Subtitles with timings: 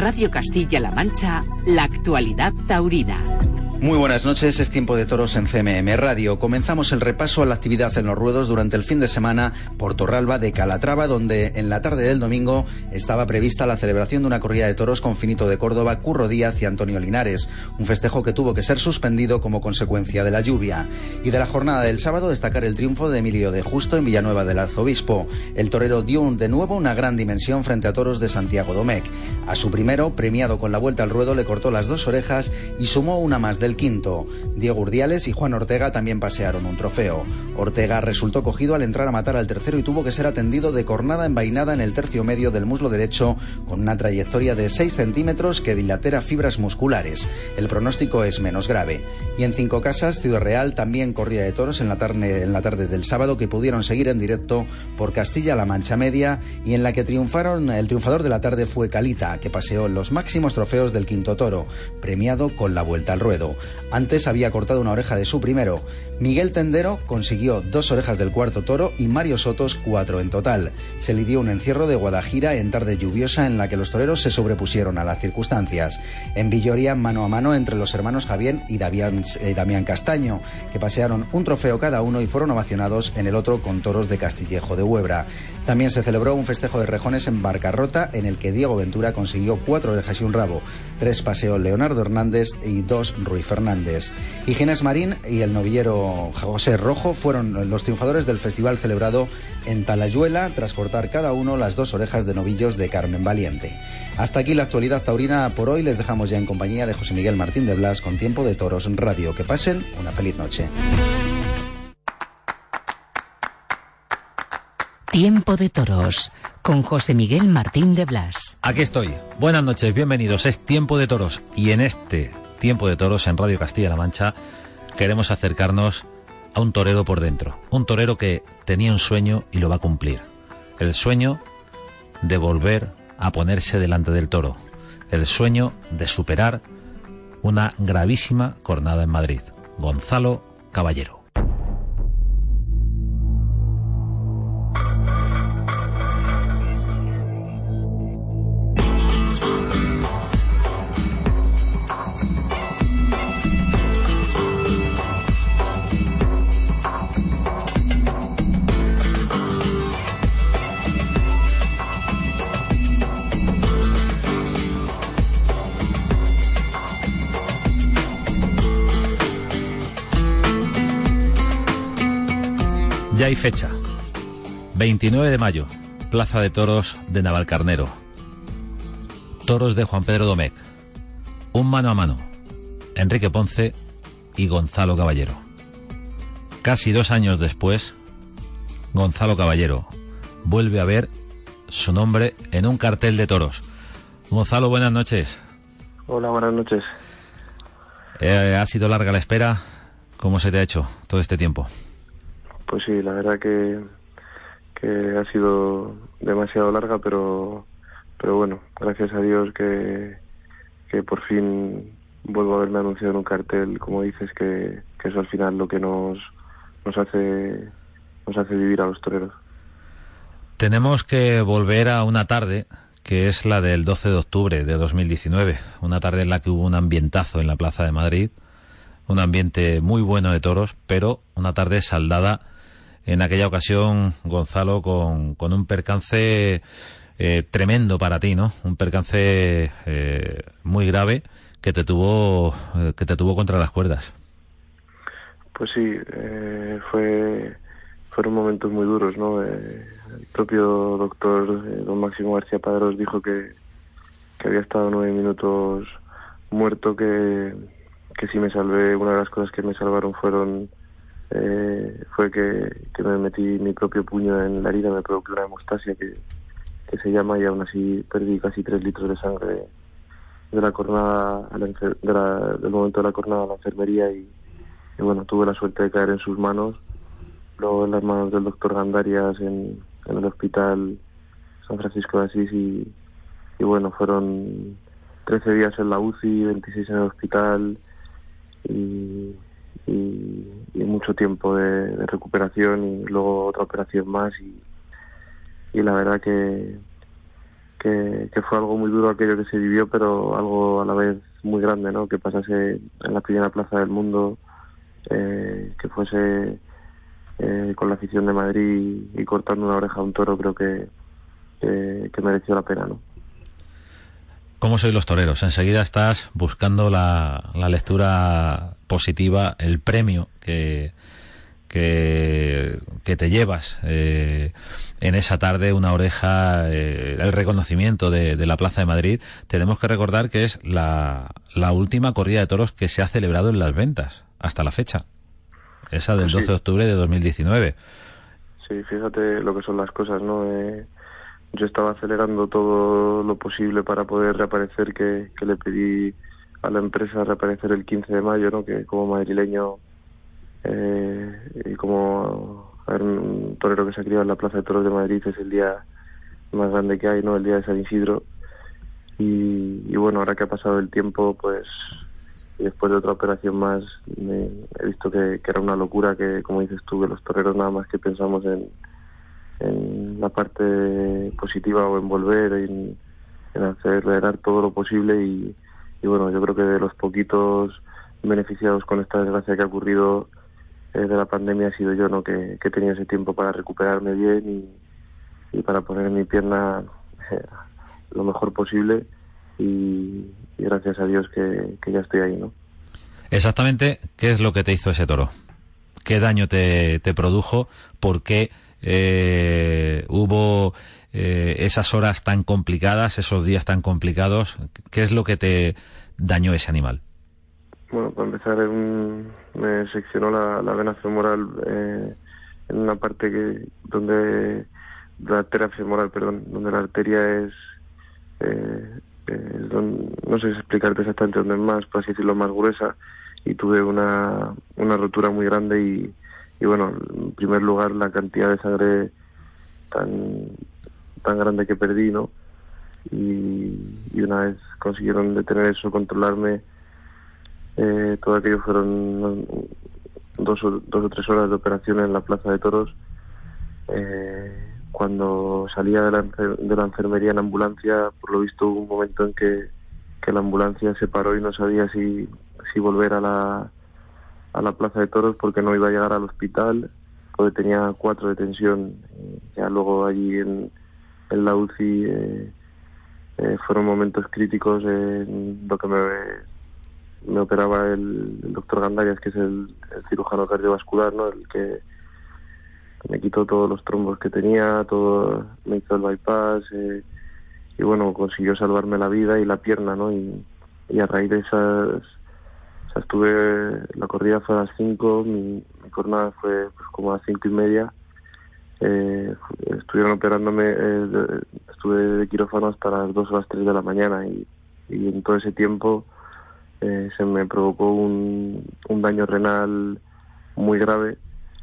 [0.00, 3.18] Radio Castilla-La Mancha, la actualidad taurina.
[3.80, 6.38] Muy buenas noches, es tiempo de toros en CMM Radio.
[6.38, 9.94] Comenzamos el repaso a la actividad en los ruedos durante el fin de semana por
[9.94, 14.38] Torralba de Calatrava, donde en la tarde del domingo estaba prevista la celebración de una
[14.38, 18.34] corrida de toros con Finito de Córdoba, Curro Díaz y Antonio Linares, un festejo que
[18.34, 20.86] tuvo que ser suspendido como consecuencia de la lluvia.
[21.24, 24.44] Y de la jornada del sábado destacar el triunfo de Emilio de Justo en Villanueva
[24.44, 25.26] del Arzobispo.
[25.54, 29.06] El torero dio de nuevo una gran dimensión frente a toros de Santiago Domecq.
[29.46, 32.84] A su primero, premiado con la vuelta al ruedo, le cortó las dos orejas y
[32.84, 34.26] sumó una más del quinto.
[34.56, 37.24] Diego Urdiales y Juan Ortega también pasearon un trofeo.
[37.56, 40.84] Ortega resultó cogido al entrar a matar al tercero y tuvo que ser atendido de
[40.84, 45.60] cornada envainada en el tercio medio del muslo derecho con una trayectoria de 6 centímetros
[45.60, 47.28] que dilatera fibras musculares.
[47.56, 49.04] El pronóstico es menos grave.
[49.36, 53.36] Y en Cinco Casas, Ciudad Real también corría de toros en la tarde del sábado
[53.36, 57.86] que pudieron seguir en directo por Castilla-La Mancha Media y en la que triunfaron, el
[57.86, 61.66] triunfador de la tarde fue Calita, que paseó los máximos trofeos del quinto toro,
[62.00, 63.56] premiado con la vuelta al ruedo.
[63.90, 65.82] Antes había cortado una oreja de su primero.
[66.20, 70.72] Miguel Tendero consiguió dos orejas del cuarto toro y Mario Sotos cuatro en total.
[70.98, 74.30] Se lidió un encierro de Guadajira en tarde lluviosa en la que los toreros se
[74.30, 76.00] sobrepusieron a las circunstancias.
[76.34, 80.40] En Villoria, mano a mano entre los hermanos Javier y Damián, eh, Damián Castaño,
[80.72, 84.18] que pasearon un trofeo cada uno y fueron ovacionados en el otro con toros de
[84.18, 85.26] Castillejo de Huebra.
[85.70, 89.60] También se celebró un festejo de rejones en Barcarrota en el que Diego Ventura consiguió
[89.64, 90.62] cuatro orejas y un rabo.
[90.98, 94.10] Tres paseó Leonardo Hernández y dos Ruy Fernández.
[94.48, 99.28] Y Ginés Marín y el novillero José Rojo fueron los triunfadores del festival celebrado
[99.64, 103.78] en Talayuela tras cortar cada uno las dos orejas de novillos de Carmen Valiente.
[104.16, 105.84] Hasta aquí la actualidad taurina por hoy.
[105.84, 108.90] Les dejamos ya en compañía de José Miguel Martín de Blas con Tiempo de Toros
[108.96, 109.36] Radio.
[109.36, 110.68] Que pasen una feliz noche.
[115.10, 116.30] Tiempo de toros
[116.62, 118.58] con José Miguel Martín de Blas.
[118.62, 119.12] Aquí estoy.
[119.40, 120.46] Buenas noches, bienvenidos.
[120.46, 124.34] Es Tiempo de Toros y en este Tiempo de Toros en Radio Castilla-La Mancha
[124.96, 126.04] queremos acercarnos
[126.54, 127.58] a un torero por dentro.
[127.70, 130.20] Un torero que tenía un sueño y lo va a cumplir.
[130.78, 131.40] El sueño
[132.22, 134.56] de volver a ponerse delante del toro.
[135.10, 136.60] El sueño de superar
[137.42, 139.40] una gravísima jornada en Madrid.
[139.76, 141.19] Gonzalo Caballero.
[173.30, 173.70] Hay fecha.
[174.74, 175.66] 29 de mayo,
[176.10, 177.88] Plaza de Toros de Navalcarnero.
[179.46, 180.52] Toros de Juan Pedro Domecq.
[181.52, 182.16] Un mano a mano.
[182.96, 183.72] Enrique Ponce
[184.36, 185.32] y Gonzalo Caballero.
[186.62, 187.94] Casi dos años después,
[188.94, 189.86] Gonzalo Caballero
[190.42, 191.08] vuelve a ver
[191.68, 193.62] su nombre en un cartel de toros.
[194.28, 195.38] Gonzalo, buenas noches.
[196.08, 196.82] Hola, buenas noches.
[198.18, 199.60] Eh, ¿Ha sido larga la espera?
[200.16, 201.68] ¿Cómo se te ha hecho todo este tiempo?
[202.70, 203.80] Pues sí, la verdad que,
[204.76, 207.66] que ha sido demasiado larga, pero,
[208.16, 210.16] pero bueno, gracias a Dios que,
[210.88, 211.90] que por fin
[212.22, 215.66] vuelvo a verme anunciado en un cartel, como dices, que, que eso al final lo
[215.66, 216.18] que nos,
[216.84, 217.68] nos hace
[218.28, 219.32] nos hace vivir a los toreros.
[220.56, 222.66] Tenemos que volver a una tarde
[223.02, 226.64] que es la del 12 de octubre de 2019, una tarde en la que hubo
[226.64, 228.30] un ambientazo en la Plaza de Madrid,
[229.08, 232.49] un ambiente muy bueno de toros, pero una tarde saldada
[233.06, 236.62] en aquella ocasión, Gonzalo, con, un percance
[237.18, 238.52] eh, tremendo para ti, ¿no?
[238.64, 241.22] Un percance eh, muy grave
[241.60, 244.12] que te tuvo eh, que te tuvo contra las cuerdas.
[245.52, 247.56] Pues sí, eh, fue
[248.10, 249.42] fueron momentos muy duros, ¿no?
[249.42, 249.86] Eh,
[250.18, 253.52] el propio doctor don Máximo García Padros dijo que,
[254.38, 255.86] que había estado nueve minutos
[256.50, 257.54] muerto, que,
[258.18, 260.68] que si me salvé, una de las cosas que me salvaron fueron
[261.30, 265.44] eh, fue que, que me metí mi propio puño en la herida, me provocó una
[265.44, 266.18] hemostasia que,
[266.88, 269.68] que se llama y aún así perdí casi tres litros de sangre
[270.52, 273.54] de la jornada a la enfer- de la- del momento de la jornada a la
[273.54, 274.32] enfermería y,
[274.98, 276.76] y bueno tuve la suerte de caer en sus manos
[277.58, 280.98] luego en las manos del doctor Gandarias en, en el hospital
[281.66, 282.94] San Francisco de Asís y,
[283.58, 284.78] y bueno fueron
[285.24, 287.78] 13 días en la UCI 26 en el hospital
[288.64, 289.36] y,
[289.86, 294.60] y, mucho tiempo de, recuperación y luego otra operación más y,
[295.72, 296.78] y la verdad que,
[297.78, 301.62] que, fue algo muy duro aquello que se vivió, pero algo a la vez muy
[301.62, 302.08] grande, ¿no?
[302.08, 304.38] Que pasase en la primera plaza del mundo,
[305.10, 306.58] eh, que fuese
[307.38, 310.88] eh, con la afición de Madrid y, cortando una oreja a un toro, creo que,
[311.60, 313.00] que mereció la pena, ¿no?
[314.60, 315.42] ¿Cómo sois los toreros?
[315.42, 320.92] Enseguida estás buscando la, la lectura positiva, el premio que,
[321.66, 324.52] que, que te llevas eh,
[325.00, 329.20] en esa tarde, una oreja, eh, el reconocimiento de, de la Plaza de Madrid.
[329.46, 333.48] Tenemos que recordar que es la, la última corrida de toros que se ha celebrado
[333.48, 335.06] en las ventas hasta la fecha.
[335.90, 336.34] Esa del Sí.
[336.34, 337.74] 12 de octubre de 2019.
[338.68, 340.44] Sí, fíjate lo que son las cosas, ¿no?
[340.46, 340.86] Eh,
[341.52, 346.16] yo estaba acelerando todo lo posible para poder reaparecer, que, que le pedí
[346.62, 348.64] a la empresa reaparecer el 15 de mayo, ¿no?
[348.64, 349.80] Que como madrileño
[350.64, 352.76] eh, y como
[353.58, 355.84] torero que se ha criado en la Plaza de Toros de Madrid es el día
[356.52, 357.36] más grande que hay, ¿no?
[357.36, 358.24] El día de San Isidro.
[359.18, 361.68] Y, y bueno, ahora que ha pasado el tiempo, pues
[362.58, 363.84] después de otra operación más
[364.16, 367.56] me- he visto que, que era una locura que como dices tú que los toreros
[367.56, 368.72] nada más que pensamos en,
[369.60, 372.96] en la parte positiva o en volver en,
[373.54, 375.54] en acelerar todo lo posible y,
[376.02, 377.82] y bueno yo creo que de los poquitos
[378.22, 380.28] beneficiados con esta desgracia que ha ocurrido
[380.94, 383.52] eh, de la pandemia ha sido yo no que, que he tenido ese tiempo para
[383.52, 384.70] recuperarme bien
[385.52, 386.82] y, para poner mi pierna
[387.30, 387.42] eh,
[388.12, 389.04] lo mejor posible
[389.58, 390.26] y,
[390.56, 392.52] y gracias a Dios que, que ya estoy ahí, ¿no?
[393.30, 395.30] Exactamente, ¿qué es lo que te hizo ese toro?
[396.04, 397.68] ¿Qué daño te, te produjo?
[398.00, 398.50] ¿Por qué
[398.82, 400.74] eh, hubo
[401.12, 404.56] eh, esas horas tan complicadas, esos días tan complicados?
[404.90, 405.74] ¿Qué es lo que te
[406.18, 407.00] dañó ese animal?
[407.90, 408.58] Bueno, para empezar,
[409.54, 412.14] me seccionó la, vena femoral eh,
[412.68, 414.64] en una parte que donde
[415.24, 417.52] la arteria femoral, perdón, donde la arteria es,
[418.40, 419.00] eh,
[419.70, 422.96] don- no sé explicarte exactamente dónde es más, por así decirlo, más gruesa,
[423.44, 426.14] y tuve una, una rotura muy grande y,
[426.60, 429.12] y bueno, en primer lugar la cantidad de sangre
[429.90, 430.48] tan,
[431.22, 432.30] tan grande que perdí, ¿no?
[433.10, 436.62] Y, una vez consiguieron detener eso, controlarme,
[437.76, 439.46] eh, todo aquello fueron
[440.36, 442.94] dos, o- dos o tres horas de operación en la plaza de toros.
[443.88, 448.88] Eh, cuando salía de la, de la enfermería en ambulancia, por lo visto hubo un
[448.88, 449.70] momento en que,
[450.20, 452.28] que la ambulancia se paró y no sabía si,
[452.72, 453.72] si volver a la,
[454.52, 456.90] a la plaza de toros porque no iba a llegar al hospital,
[457.36, 458.96] porque tenía cuatro de tensión.
[459.12, 460.70] Eh, ya luego allí en,
[461.30, 462.52] en la UCI eh,
[463.38, 465.98] eh, fueron momentos críticos en lo que me,
[467.26, 471.28] me operaba el, doctor Gandarias, que es el, el cirujano cardiovascular, ¿no?
[471.28, 471.80] El que
[473.08, 477.02] me quitó todos los trombos que tenía, todo, me hizo el bypass, eh,
[477.78, 480.12] y bueno, consiguió salvarme la vida y la pierna, ¿no?
[480.12, 480.44] Y,
[480.90, 482.02] y a raíz de esas,
[482.90, 487.12] o sea, estuve, la corrida fue a las 5, mi, mi jornada fue pues como
[487.12, 487.92] a las cinco y media,
[488.80, 489.34] eh,
[489.78, 494.26] estuvieron operándome, eh, estuve de quirófano hasta las 2 o las 3 de la mañana
[494.26, 494.44] y,
[494.88, 496.04] y en todo ese tiempo
[496.80, 500.00] eh, se me provocó un, un daño renal
[500.56, 501.16] muy grave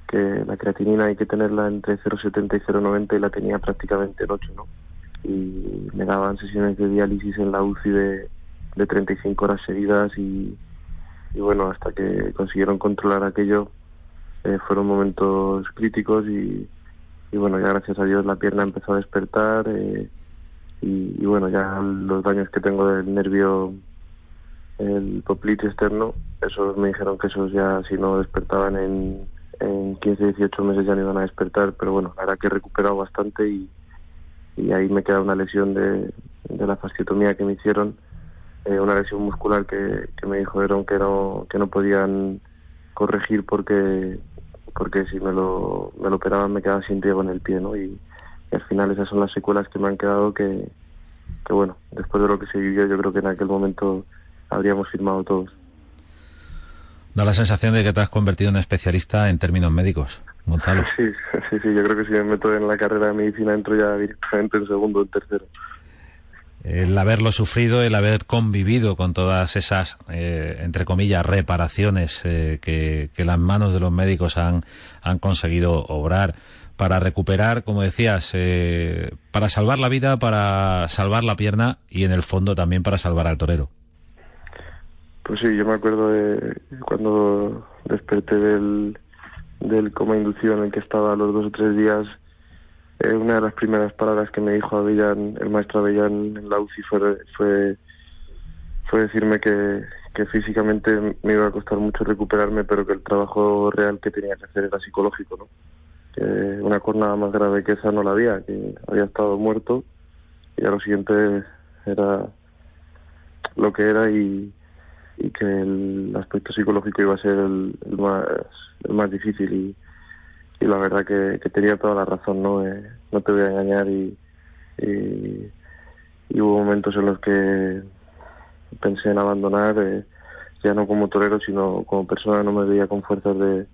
[0.07, 4.31] que la creatinina hay que tenerla entre 0,70 y 0,90 y la tenía prácticamente en
[4.31, 4.67] 8, ¿no?
[5.23, 8.29] Y me daban sesiones de diálisis en la UCI de,
[8.77, 10.57] de 35 horas seguidas y,
[11.37, 13.69] y bueno, hasta que consiguieron controlar aquello
[14.43, 16.67] eh, fueron momentos críticos y,
[17.31, 20.09] y bueno, ya gracias a Dios la pierna empezó a despertar eh,
[20.81, 23.73] y, bueno, ya los daños que tengo del nervio
[24.79, 29.27] el poplite externo, esos me dijeron que esos ya si no despertaban en,
[29.59, 32.95] en 15, 18 meses ya no iban a despertar, pero bueno, verdad que he recuperado
[32.95, 33.69] bastante y,
[34.73, 36.11] ahí me queda una lesión de
[36.49, 37.95] la fasciotomía que me hicieron,
[38.67, 42.41] eh, una lesión muscular que, que me dijeron que no, que no podían
[42.93, 44.19] corregir porque
[44.73, 47.75] porque si me lo, me lo operaban me quedaba sin riego en el pie, ¿no?
[47.75, 47.99] Y,
[48.51, 50.69] y al final esas son las secuelas que me han quedado que,
[51.45, 54.05] que, bueno, después de lo que se vivió yo creo que en aquel momento
[54.49, 55.49] habríamos firmado todos.
[57.15, 60.83] Da la sensación de que te has convertido en especialista en términos médicos, Gonzalo.
[60.95, 61.11] Sí,
[61.49, 63.97] sí, sí, yo creo que si me meto en la carrera de medicina entro ya
[63.97, 65.45] directamente en segundo o en tercero.
[66.63, 73.09] El haberlo sufrido, el haber convivido con todas esas, eh, entre comillas, reparaciones eh, que,
[73.23, 74.65] las manos de los médicos han,
[75.01, 76.35] han conseguido obrar
[76.77, 82.11] para recuperar, como decías, eh, para salvar la vida, para salvar la pierna y en
[82.11, 83.69] el fondo también para salvar al torero.
[85.23, 88.97] Pues sí, yo me acuerdo de cuando desperté del,
[89.59, 92.07] del coma inducido en el que estaba los dos o tres días
[92.99, 96.59] eh, una de las primeras palabras que me dijo Avellán, el maestro Avellán en la
[96.59, 97.77] UCI fue, fue,
[98.89, 99.83] fue decirme que,
[100.15, 104.35] que físicamente me iba a costar mucho recuperarme, pero que el trabajo real que tenía
[104.35, 105.47] que hacer era psicológico, ¿no?
[106.13, 109.83] Que una jornada más grave que esa no la había, que había estado muerto
[110.57, 111.43] y a lo siguiente
[111.85, 112.27] era
[113.55, 114.51] lo que era y,
[115.17, 118.25] y que el aspecto psicológico iba a ser el, el más,
[118.85, 119.75] el más difícil y
[120.59, 122.65] y la verdad que, tenía toda la razón, ¿no?
[122.65, 124.17] Eh, no te voy a engañar y,
[124.79, 127.81] y, hubo momentos en los que
[128.79, 130.03] pensé en abandonar, eh,
[130.63, 133.65] ya no como torero, sino como persona, no me veía con fuerzas de,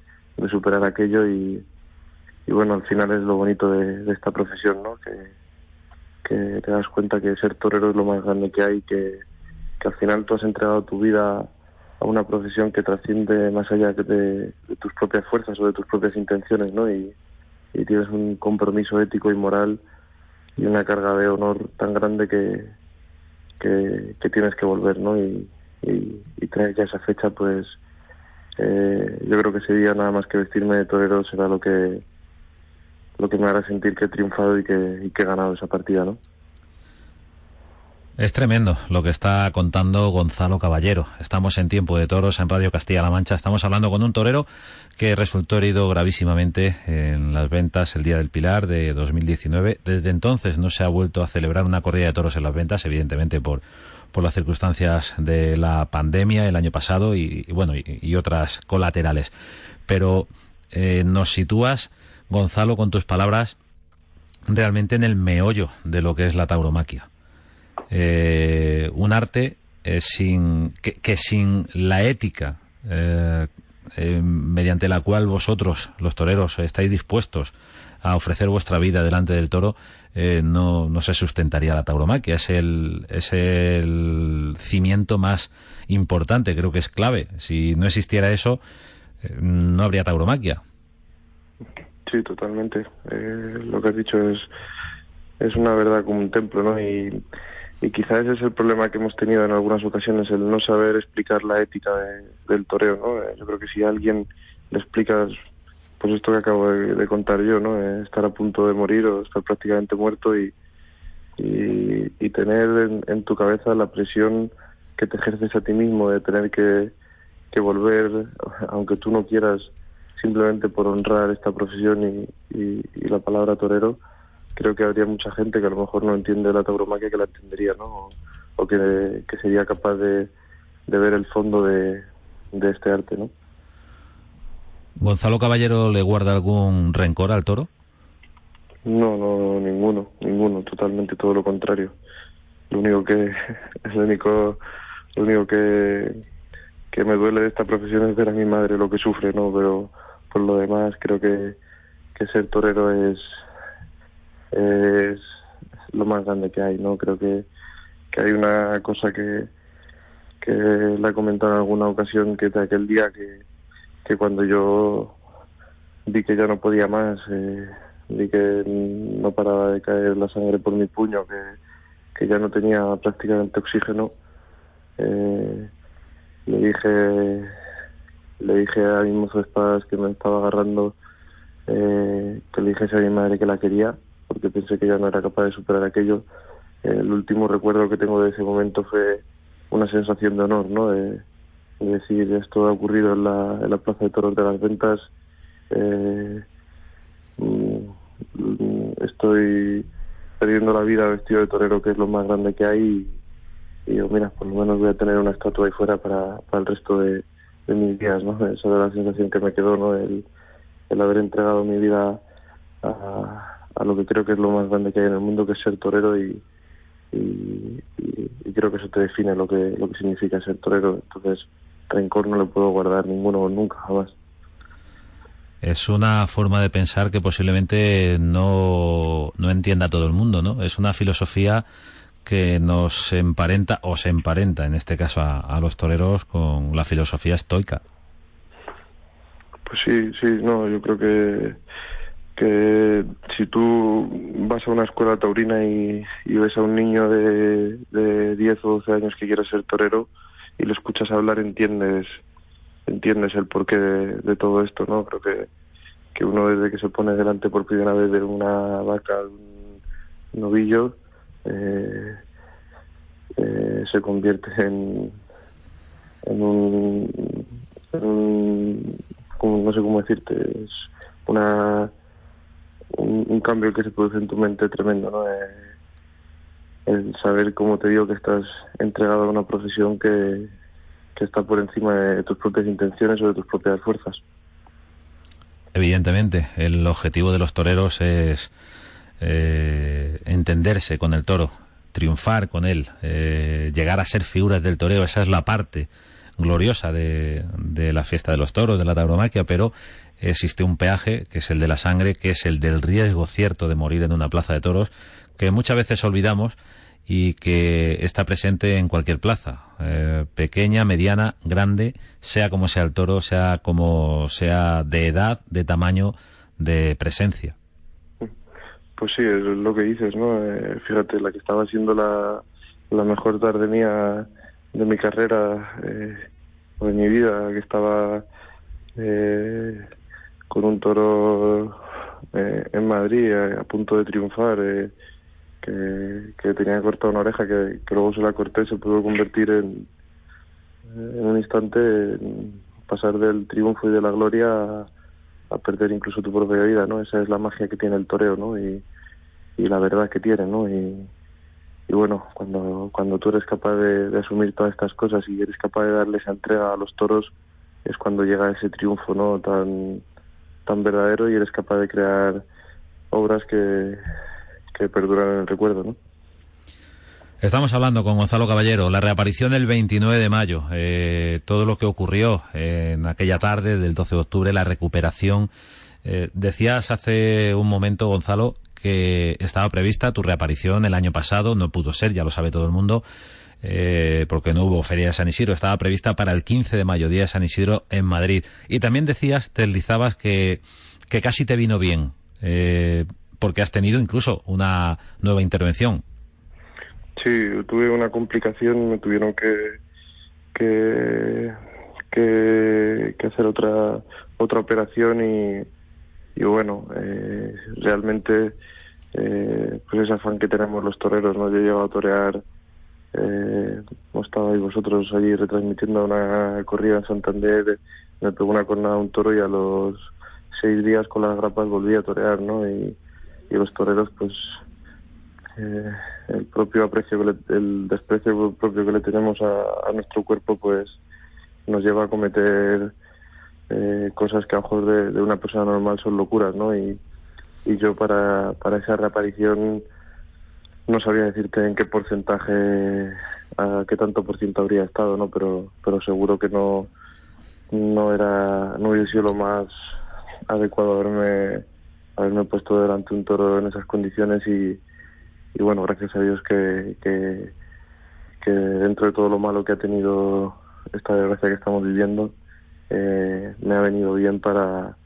[0.49, 1.65] superar aquello y,
[2.47, 4.97] y, bueno, al final es lo bonito de, esta profesión, ¿no?
[4.97, 5.31] Que,
[6.25, 9.19] que te das cuenta que ser torero es lo más grande que hay, que,
[9.79, 11.47] que al final tú has entregado tu vida
[12.03, 15.85] a una profesión que trasciende más allá de, de, tus propias fuerzas o de tus
[15.85, 16.91] propias intenciones, ¿no?
[16.91, 17.13] Y,
[17.87, 19.79] tienes un compromiso ético y moral
[20.57, 22.65] y una carga de honor tan grande que,
[23.59, 25.17] que, tienes que volver, ¿no?
[25.17, 25.49] Y,
[25.81, 27.65] y, tener ya esa fecha, pues
[28.59, 32.03] eh, yo creo que ese día nada más que vestirme de torero será lo que
[33.17, 35.67] lo que me hará sentir que he triunfado y que, y que he ganado esa
[35.67, 36.17] partida, ¿no?
[38.15, 41.07] Es tremendo lo que está contando Gonzalo Caballero.
[41.19, 43.33] Estamos en tiempo de toros en Radio Castilla-La Mancha.
[43.33, 44.45] Estamos hablando con un torero
[44.97, 49.79] que resultó herido gravísimamente en las ventas el Día del Pilar de 2019.
[49.83, 52.85] Desde entonces no se ha vuelto a celebrar una corrida de toros en las ventas,
[52.85, 53.63] evidentemente por,
[54.11, 59.31] por las circunstancias de la pandemia el año pasado y, bueno, y, y, otras colaterales.
[59.87, 60.27] Pero
[60.69, 61.89] eh, nos sitúas,
[62.29, 63.57] Gonzalo, con tus palabras,
[64.47, 67.09] realmente en el meollo de lo que es la tauromaquia
[67.95, 72.55] eh, un arte eh, sin que, sin la ética
[72.89, 73.47] eh,
[73.97, 77.53] eh, mediante la cual vosotros, los toreros, estáis dispuestos
[78.01, 79.75] a ofrecer vuestra vida delante del toro,
[80.15, 82.35] no, no se sustentaría la tauromaquia.
[82.35, 85.51] Es el, es el cimiento más
[85.87, 87.29] importante, creo que es clave.
[87.37, 88.59] Si no existiera eso,
[89.41, 90.61] no habría tauromaquia.
[92.11, 92.85] Sí, totalmente.
[93.09, 94.39] lo que has dicho es,
[95.39, 96.79] es una verdad como un templo, ¿no?
[96.79, 97.23] Y
[97.83, 100.95] y quizá ese es el problema que hemos tenido en algunas ocasiones, el no saber
[100.95, 103.21] explicar la ética de, del toreo, ¿no?
[103.21, 104.25] Eh, yo creo que si a alguien
[104.71, 105.31] le explicas,
[105.97, 107.77] pues esto que acabo de, contar yo, ¿no?
[107.81, 110.53] Eh, estar a punto de morir o estar prácticamente muerto y,
[111.37, 114.49] y, tener en, tu cabeza la presión
[114.97, 116.89] que te ejerces a ti mismo de tener que,
[117.51, 118.27] que volver,
[118.69, 119.61] aunque tú no quieras,
[120.21, 123.99] simplemente por honrar esta profesión y, y la palabra torero,
[124.53, 127.25] creo que habría mucha gente que a lo mejor no entiende la tauromaquia que la
[127.25, 127.85] entendería, ¿no?
[127.85, 128.09] O,
[128.55, 130.27] o que, que, sería capaz de,
[130.87, 132.03] de ver el fondo de,
[132.51, 133.29] de, este arte, ¿no?
[134.95, 137.67] ¿Gonzalo Caballero le guarda algún rencor al toro?
[138.85, 141.91] No, no, ninguno, ninguno, totalmente todo lo contrario.
[142.69, 143.31] Lo único que
[143.83, 144.59] es lo único,
[145.15, 146.13] lo único que,
[146.91, 149.51] que me duele de esta profesión es ver a mi madre lo que sufre, ¿no?
[149.51, 149.89] Pero
[150.31, 151.55] por lo demás creo que,
[152.15, 153.19] que ser torero es,
[154.53, 155.19] es
[155.91, 156.97] lo más grande que hay, ¿no?
[156.97, 157.45] Creo que,
[158.11, 159.47] que hay una cosa que,
[160.41, 163.41] que la he comentado en alguna ocasión, que de aquel día que,
[164.05, 165.15] que cuando yo
[166.05, 167.69] vi que ya no podía más, eh,
[168.09, 171.41] vi que no paraba de caer la sangre por mi puño, que,
[172.15, 174.11] que ya no tenía prácticamente oxígeno,
[174.97, 175.69] eh,
[176.45, 177.49] le dije
[178.39, 180.95] le dije a mi mozo de espadas que me estaba agarrando
[181.67, 183.95] eh, que le dijese a mi madre que la quería
[184.33, 186.23] porque pensé que ya no era capaz de superar aquello.
[186.81, 189.21] El último recuerdo que tengo de ese momento fue
[189.69, 190.89] una sensación de honor, ¿no?
[190.89, 191.21] De,
[191.79, 194.99] de decir, esto ha ocurrido en la, en la Plaza de Toros de las Ventas,
[195.69, 196.43] eh,
[197.37, 197.77] mm,
[199.03, 199.85] estoy
[200.39, 203.95] perdiendo la vida vestido de torero, que es lo más grande que hay, y, y
[203.95, 206.65] digo, mira, por lo menos voy a tener una estatua ahí fuera para, para el
[206.65, 207.23] resto de,
[207.67, 208.33] mis días, ¿no?
[208.45, 209.95] Esa era la sensación que me quedó, ¿no?
[209.95, 210.25] El,
[210.89, 212.19] el haber entregado mi vida
[212.83, 215.45] a, a lo que creo que es lo más grande que hay en el mundo,
[215.45, 216.41] que es ser torero y,
[217.11, 221.01] y, y- y creo que eso te define lo que, lo que significa ser torero.
[221.03, 221.47] Entonces,
[221.89, 224.09] rencor no le puedo guardar ninguno nunca, jamás.
[225.61, 230.61] Es una forma de pensar que posiblemente no, no entienda todo el mundo, ¿no?
[230.61, 231.65] Es una filosofía
[232.25, 236.83] que nos emparenta, o se emparenta en este caso a, a los toreros con la
[236.83, 237.81] filosofía estoica.
[239.63, 241.55] Pues sí, sí, no, yo creo que,
[242.35, 243.05] que
[243.37, 244.09] si tú
[244.47, 248.93] vas a una escuela taurina y, ves a un niño de, de 10 o 12
[248.93, 250.07] años que quiere ser torero
[250.57, 252.07] y lo escuchas hablar, entiendes
[252.85, 255.05] entiendes el porqué de, todo esto, ¿no?
[255.05, 255.47] Creo que,
[256.13, 260.95] que uno desde que se pone delante por primera vez de una vaca, un novillo,
[261.45, 262.15] eh,
[263.37, 265.11] eh, se convierte en,
[266.23, 267.09] en un,
[269.43, 270.71] no sé cómo decirte, es
[271.27, 271.89] una
[272.97, 275.27] un, cambio que se produce en tu mente tremendo, ¿no?
[275.27, 275.73] Eh,
[276.85, 278.43] el saber, como te digo, que estás
[278.79, 280.47] entregado a una profesión que,
[281.15, 284.17] que está por encima de tus propias intenciones o de tus propias fuerzas.
[285.73, 288.51] Evidentemente, el objetivo de los toreros es
[289.21, 291.49] eh, entenderse con el toro,
[291.93, 295.03] triunfar con él, eh, llegar a ser figuras del toreo.
[295.03, 295.87] Esa es la parte
[296.37, 299.71] gloriosa de, de la fiesta de los toros, de la tauromaquia, pero
[300.29, 303.67] existe un peaje, que es el de la sangre, que es el del riesgo cierto
[303.67, 304.91] de morir en una plaza de toros,
[305.37, 306.57] que muchas veces olvidamos
[307.05, 312.93] y que está presente en cualquier plaza, eh, pequeña, mediana, grande, sea como sea el
[312.93, 316.13] toro, sea como sea de edad, de tamaño,
[316.57, 317.55] de presencia.
[318.95, 320.41] Pues sí, es lo que dices, ¿no?
[320.45, 322.41] Eh, fíjate, la que estaba siendo la,
[322.89, 324.25] la mejor tarde mía
[324.71, 326.15] de mi carrera eh,
[326.79, 328.23] de mi vida, que estaba
[328.97, 329.79] eh,
[330.53, 331.75] con un toro
[332.31, 334.91] eh, en Madrid eh, a punto de triunfar, eh,
[335.59, 339.49] que, que tenía cortada una oreja, que, que luego se la corté, se pudo convertir
[339.49, 339.87] en,
[340.95, 342.19] en un instante
[342.85, 344.85] pasar del triunfo y de la gloria a,
[345.49, 347.01] a perder incluso tu propia vida, ¿no?
[347.01, 348.55] Esa es la magia que tiene el toreo, ¿no?
[348.55, 348.83] Y,
[349.57, 350.69] y la verdad que tiene, ¿no?
[350.69, 351.09] Y,
[351.87, 355.57] y bueno, cuando, cuando tú eres capaz de, de asumir todas estas cosas y eres
[355.57, 357.33] capaz de darle esa entrega a los toros,
[357.85, 359.39] es cuando llega ese triunfo, ¿no?
[359.39, 360.03] Tan,
[360.65, 362.43] tan verdadero y eres capaz de crear
[363.09, 363.97] obras que,
[364.77, 365.95] que perduran en el recuerdo, ¿no?
[367.43, 371.85] Estamos hablando con Gonzalo Caballero, la reaparición el 29 de mayo, eh, todo lo que
[371.85, 375.49] ocurrió en aquella tarde del 12 de octubre, la recuperación.
[376.05, 381.67] Eh, decías hace un momento, Gonzalo, que estaba prevista tu reaparición el año pasado, no
[381.67, 383.03] pudo ser, ya lo sabe todo el mundo,
[383.63, 387.09] eh, porque no hubo Feria de San Isidro, estaba prevista para el 15 de mayo,
[387.09, 388.45] Día de San Isidro, en Madrid.
[388.67, 390.61] Y también decías, te deslizabas que,
[391.09, 393.05] que casi te vino bien, eh,
[393.39, 396.03] porque has tenido incluso una nueva intervención.
[397.23, 399.81] Sí, tuve una complicación, me tuvieron que
[400.53, 401.51] que,
[402.11, 404.03] que, que hacer otra
[404.37, 408.53] otra operación y, y bueno, eh, realmente
[409.13, 411.49] eh, pues ese afán que tenemos los toreros, ¿no?
[411.49, 412.43] Yo he llegado a torear,
[413.13, 417.79] eh, como estabais vosotros allí retransmitiendo una corrida en Santander,
[418.21, 419.99] me pegó una cornada a un toro y a los
[420.61, 422.67] seis días con las grapas volví a torear, ¿no?
[422.67, 422.97] Y,
[423.49, 424.33] los toreros pues
[425.57, 425.91] eh,
[426.29, 430.55] el propio aprecio que le- el desprecio propio que le tenemos a, a nuestro cuerpo
[430.57, 430.89] pues
[431.67, 432.93] nos lleva a cometer
[433.69, 436.99] eh, cosas que a mejor de, de una persona normal son locuras no y,
[437.65, 439.83] y yo para, para esa reaparición
[440.87, 443.11] no sabría decirte en qué porcentaje
[443.57, 446.87] a qué tanto por ciento habría estado no pero pero seguro que no
[447.71, 449.67] no era no hubiese sido lo más
[450.47, 451.65] adecuado haberme
[452.15, 454.79] haberme puesto delante un toro en esas condiciones y
[455.55, 460.55] y bueno, gracias a Dios que, que, dentro de todo lo malo que ha tenido
[460.91, 462.33] esta desgracia que estamos viviendo,
[462.89, 464.97] eh, me ha venido bien para,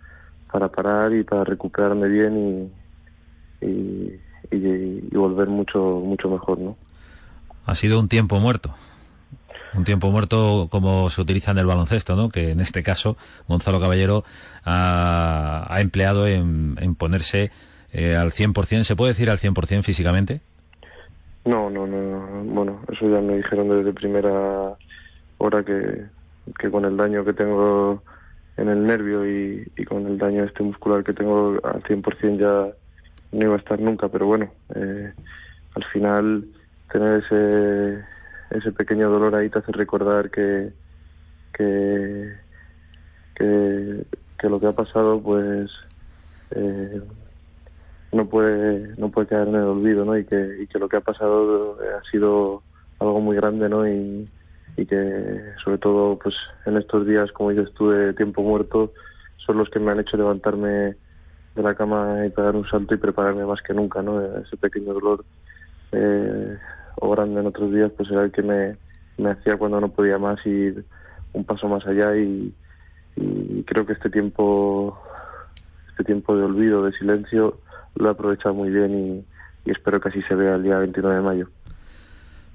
[0.52, 2.72] para parar y para recuperarme bien
[3.62, 4.20] y,
[4.52, 6.76] y- y volver mucho, mucho mejor, ¿no?
[7.66, 8.74] Ha sido un tiempo muerto.
[9.74, 12.30] Un tiempo muerto como se utiliza en el baloncesto, ¿no?
[12.30, 14.24] Que en este caso Gonzalo Caballero
[14.64, 17.52] ha, ha empleado en, en ponerse
[17.92, 18.84] eh, al 100%.
[18.84, 20.42] ¿Se puede decir al 100% físicamente?
[21.46, 22.44] No, no, no, no.
[22.54, 24.74] Bueno, eso ya me dijeron desde primera
[25.38, 26.06] hora que,
[26.60, 28.02] que con el daño que tengo
[28.58, 32.74] en el nervio y, y con el daño este muscular que tengo al 100% ya
[33.32, 35.14] no iba a estar nunca, pero bueno, eh,
[35.76, 36.46] al final
[36.92, 38.04] tener ese,
[38.52, 40.72] ese pequeño dolor ahí te hace recordar que,
[41.54, 42.34] que,
[43.36, 45.70] que, lo que ha pasado, pues
[46.52, 47.02] eh,
[48.14, 50.18] no puede no puede quedar en el olvido, ¿no?
[50.18, 52.64] Y que, y que lo que ha pasado ha sido
[53.00, 53.88] algo muy grande, ¿no?
[53.88, 54.30] Y,
[54.78, 56.36] y que sobre todo, pues
[56.66, 58.94] en estos días, como yo estuve tiempo muerto,
[59.46, 60.96] son los que me han hecho levantarme
[61.58, 64.22] de la cama y pegar un salto y prepararme más que nunca, ¿no?
[64.22, 65.26] Ese pequeño dolor
[65.92, 66.58] eh,
[67.02, 68.78] grande en otros días, pues era el que me,
[69.18, 70.86] me hacía cuando no podía más ir
[71.34, 72.54] un paso más allá y,
[73.16, 74.98] y creo que este tiempo
[75.90, 77.60] este tiempo de olvido, de silencio,
[77.96, 81.16] lo he aprovechado muy bien y, y espero que así se vea el día 29
[81.16, 81.50] de mayo.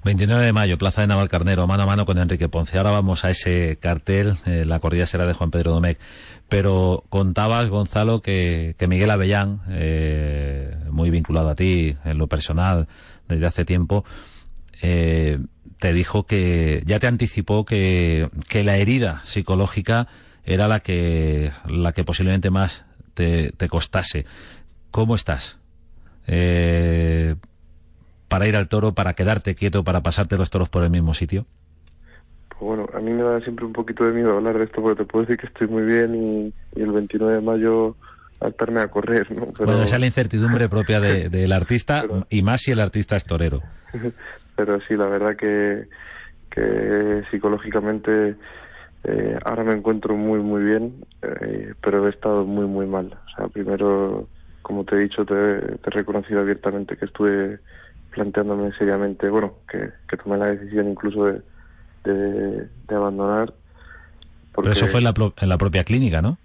[0.03, 2.77] 29 de mayo, Plaza de Navalcarnero, mano a mano con Enrique Ponce.
[2.77, 5.97] Ahora vamos a ese cartel, eh, la corrida será de Juan Pedro Domecq.
[6.49, 12.89] Pero contabas, Gonzalo, que, que Miguel Avellán, eh, muy vinculado a ti en lo personal
[13.29, 14.03] desde hace tiempo,
[14.81, 15.39] eh,
[15.79, 20.09] te dijo que ya te anticipó que, que la herida psicológica
[20.43, 24.25] era la que, la que posiblemente más te, te costase.
[24.91, 25.57] ¿Cómo estás?
[26.27, 27.35] Eh,
[28.33, 31.45] para ir al toro, para quedarte quieto, para pasarte los toros por el mismo sitio?
[32.49, 35.03] Pues bueno, a mí me da siempre un poquito de miedo hablar de esto porque
[35.03, 37.95] te puedo decir que estoy muy bien y, y el 29 de mayo
[38.39, 39.53] altarme a correr, ¿no?
[39.53, 39.65] Pero...
[39.65, 42.25] Bueno, esa es la incertidumbre propia de, del artista Pero...
[42.27, 43.61] y más si el artista es torero.
[44.55, 45.87] Pero sí, la verdad que,
[46.49, 48.35] que psicológicamente
[49.03, 53.15] eh, ahora me encuentro muy, muy bien, eh, pero he estado muy, muy mal.
[53.27, 54.27] O sea, primero,
[54.63, 57.59] como te he dicho, te, te he reconocido abiertamente que estuve
[58.13, 61.41] planteándome seriamente, bueno, que, que tomé la decisión incluso de,
[62.03, 63.53] de, de abandonar.
[64.53, 66.37] Porque, Pero eso fue en la, en la, propia clínica, ¿no?